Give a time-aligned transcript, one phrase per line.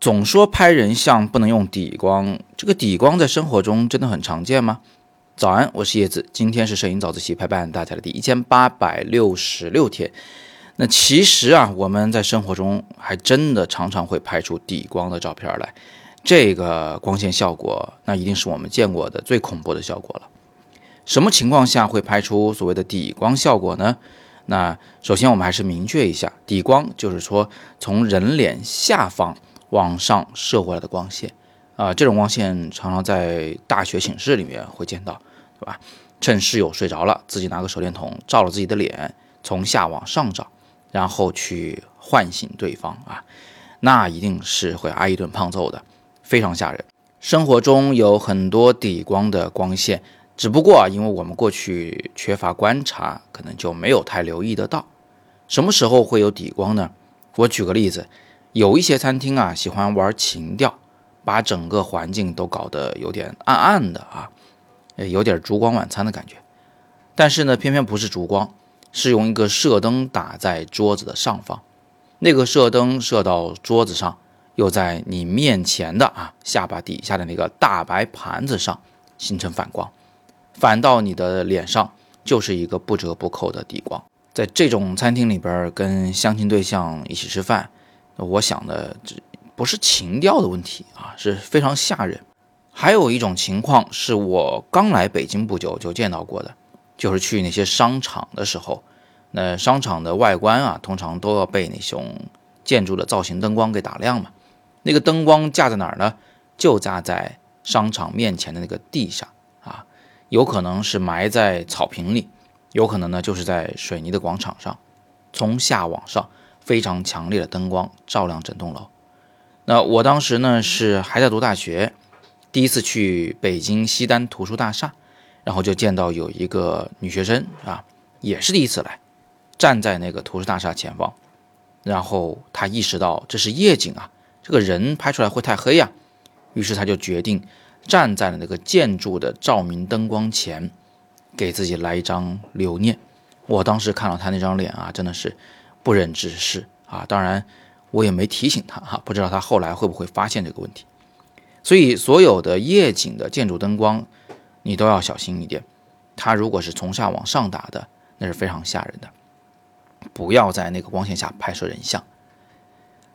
[0.00, 4.80] 总说拍人像不能用底光，这个底光在生活中真的很常见吗？
[5.36, 10.10] 早安，我是叶子，今天是摄影早自习陪伴大家的第一千八百六十六天。
[10.76, 15.74] 那其实啊，我们在生活中还真的常常会拍出底光的照片来，
[16.24, 20.28] 这个光线效果，那一定是我们见过的最恐怖的效果了。
[21.04, 23.98] 什么情况下会拍出所谓的底光效果呢？
[24.48, 29.34] 那首先我们还是明确一下，底光就是说从人脸下方。
[29.70, 31.30] 往上射过来的光线，
[31.76, 35.20] 啊，这种光线常常在大学寝室里面会见到，
[35.60, 35.78] 对吧？
[36.22, 40.46] 趁室友睡着了，自己拿个手电筒照了自己的脸，从下往上照，
[40.90, 43.22] 然后去唤醒对方啊，
[43.80, 45.82] 那一定是会挨一顿胖揍的，
[46.22, 46.82] 非常吓人。
[47.20, 50.02] 生活中有很多底光的光线，
[50.38, 54.86] 只不过啊，因为我们过去缺乏观察，可能就没有太留意得到。
[55.48, 56.92] 什么时候会有底光呢？
[57.34, 58.08] 我举个例子。
[58.52, 60.78] 有一些餐厅啊，喜欢玩情调，
[61.24, 64.30] 把整个环境都搞得有点暗暗的啊，
[64.96, 66.36] 有点烛光晚餐的感觉。
[67.14, 68.54] 但是呢，偏偏不是烛光，
[68.90, 71.62] 是用一个射灯打在桌子的上方，
[72.20, 74.18] 那个射灯射到桌子上，
[74.54, 78.80] 又在你面前的啊下巴底下的那个大白盘子上
[79.18, 79.90] 形成反光，
[80.58, 81.92] 反到你的脸上
[82.24, 84.02] 就是一个不折不扣的底光。
[84.34, 87.70] 在这种餐厅里边，跟相亲对象一起吃饭。
[88.16, 89.14] 我想的这
[89.54, 92.20] 不是情调的问题啊，是非常吓人。
[92.72, 96.54] 还有一种情况是我刚来北京不久就见到过的，
[96.96, 98.82] 就是去那些商场的时候，
[99.32, 102.14] 那商场的外观啊，通常都要被那种
[102.64, 104.30] 建筑的造型灯光给打亮嘛。
[104.82, 106.14] 那个灯光架在哪儿呢？
[106.56, 109.28] 就架在商场面前的那个地上，
[110.28, 112.28] 有可能是埋在草坪里，
[112.72, 114.78] 有可能呢就是在水泥的广场上，
[115.32, 116.28] 从下往上。
[116.60, 118.88] 非常强烈的灯光照亮整栋楼。
[119.64, 121.94] 那我当时呢是还在读大学，
[122.52, 124.92] 第一次去北京西单图书大厦，
[125.44, 127.82] 然后就见到有一个女学生啊，
[128.20, 129.00] 也是第一次来，
[129.56, 131.14] 站在那个图书大厦前方，
[131.84, 134.10] 然后她意识到这是夜景啊，
[134.42, 135.90] 这个人拍出来会太黑呀，
[136.52, 137.42] 于是她就决定
[137.88, 140.70] 站在了那个建筑的照明灯光前，
[141.36, 142.96] 给自己来一张留念。
[143.46, 145.36] 我当时看到他那张脸啊，真的是。
[145.80, 147.06] 不忍直视啊！
[147.08, 147.46] 当然，
[147.92, 150.84] 我也没提醒他哈，不知道他后来会不会发现这个问题。
[151.62, 154.04] 所以，所有的夜景的建筑灯光，
[154.64, 155.64] 你都要小心一点。
[156.14, 157.88] 它如果是从下往上打的，
[158.18, 159.08] 那是非常吓人的。
[160.12, 162.04] 不要在那个光线下拍摄人像。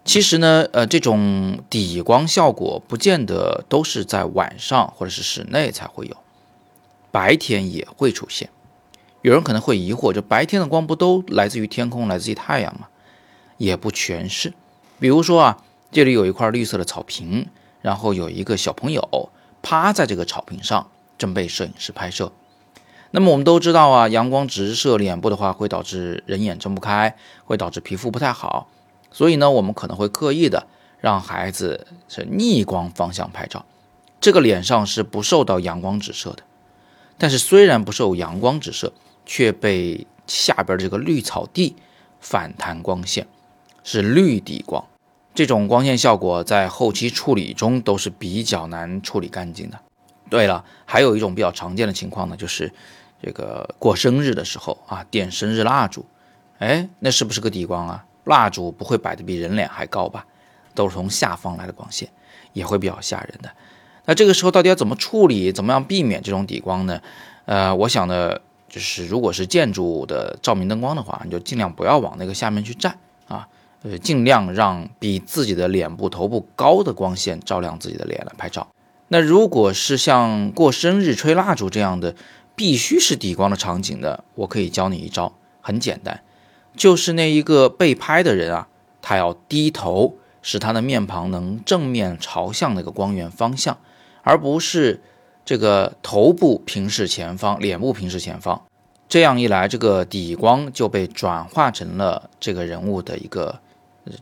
[0.05, 6.17] 其实呢，呃，这种底光效果不见得都是在晚上或者是室内才会有，
[7.09, 8.49] 白天也会出现。
[9.21, 12.87] 有人可能会疑惑，就白天的光不都来自于天空，来自于太阳吗？
[13.57, 14.53] 也不全是。
[14.99, 17.47] 比如说啊，这里有一块绿色的草坪，
[17.81, 19.29] 然后有一个小朋友
[19.61, 22.33] 趴在这个草坪上，正被摄影师拍摄。
[23.11, 27.15] 那么我们都知道啊，阳光直射脸部的话，会导致人眼睁不开，
[27.45, 28.67] 会导致皮肤不太好。
[29.13, 30.67] 所以呢，我们可能会刻意的
[30.99, 33.65] 让孩子是逆光方向拍照，
[34.19, 36.43] 这个脸上是不受到阳光直射的。
[37.17, 38.91] 但是虽然不受阳光直射，
[39.25, 41.75] 却被下边这个绿草地
[42.19, 43.27] 反弹光线，
[43.83, 44.83] 是绿底光。
[45.35, 49.79] 这种光线效果在后期处理中都是比较难处理干净的。
[50.29, 52.71] 对了，还有一种比较常见的情况呢，就是
[53.21, 56.05] 这个过生日的时候啊，点生日蜡烛，
[56.57, 58.05] 哎，那是不是个底光啊？
[58.25, 60.25] 蜡烛不会摆的比人脸还高吧？
[60.73, 62.09] 都是从下方来的光线，
[62.53, 63.49] 也会比较吓人的。
[64.05, 65.51] 那这个时候到底要怎么处理？
[65.51, 67.01] 怎么样避免这种底光呢？
[67.45, 68.37] 呃，我想呢。
[68.69, 72.97] 就是，如果是建筑的照明灯光的话，你就尽量不要往那个下面去站
[73.27, 73.47] 啊，
[73.83, 78.67] 呃，尽量让比自己的脸部、头部高的光线照亮自己的脸来拍照。
[79.09, 82.15] 那如果是像过生日吹蜡烛这样的，
[82.55, 85.31] 必须是底光的场景的，我可以教你一招，
[85.61, 86.23] 很简单，
[86.75, 88.67] 就是那一个被拍的人啊，
[89.01, 93.77] 他要低头，使他的面庞能正面朝向那个光源方向，
[94.23, 95.01] 而不是。
[95.45, 98.61] 这个头部平视前方，脸部平视前方，
[99.09, 103.59] 这样一来，这个底光就被转化成了这个人物的一个，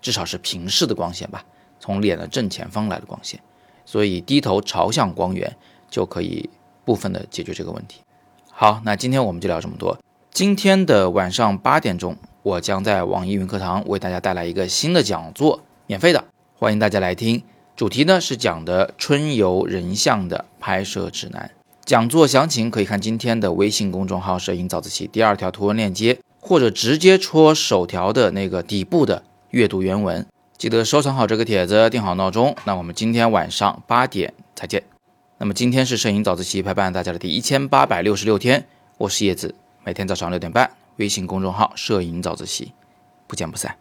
[0.02, 1.46] 至少是平视的光线吧，
[1.80, 3.40] 从脸的正前方来的光线，
[3.86, 5.56] 所以低头朝向光源
[5.92, 6.50] 就可以
[6.84, 8.02] 部分的解决这个问题。
[8.50, 9.96] 好，那今天我们就聊这么多。
[10.32, 16.26] 今天的晚上八点钟，我将在网易云课堂为大家带来一个新的讲座，免费的，
[16.58, 17.44] 欢迎大家来听。
[17.76, 21.52] 主题呢是讲的春游人像的拍摄指南。
[21.86, 26.60] 讲座详情可以看今天的微信公众号“摄影早自习”第二条图文链接，或。
[26.60, 30.26] 者直接戳首条的那个底部的阅读原文。
[30.58, 32.56] 记得收藏好这个帖子，定好闹钟。
[32.66, 34.84] 那我们今天晚上八点再见。
[35.38, 38.66] 那么今天是摄影早自习陪伴大家的第一千八百六十六天，
[38.98, 39.54] 我是叶子，
[39.84, 40.70] 每天早上六点半，
[41.02, 42.74] 微信公众号“摄影早自习”，
[43.26, 43.76] 不见不散。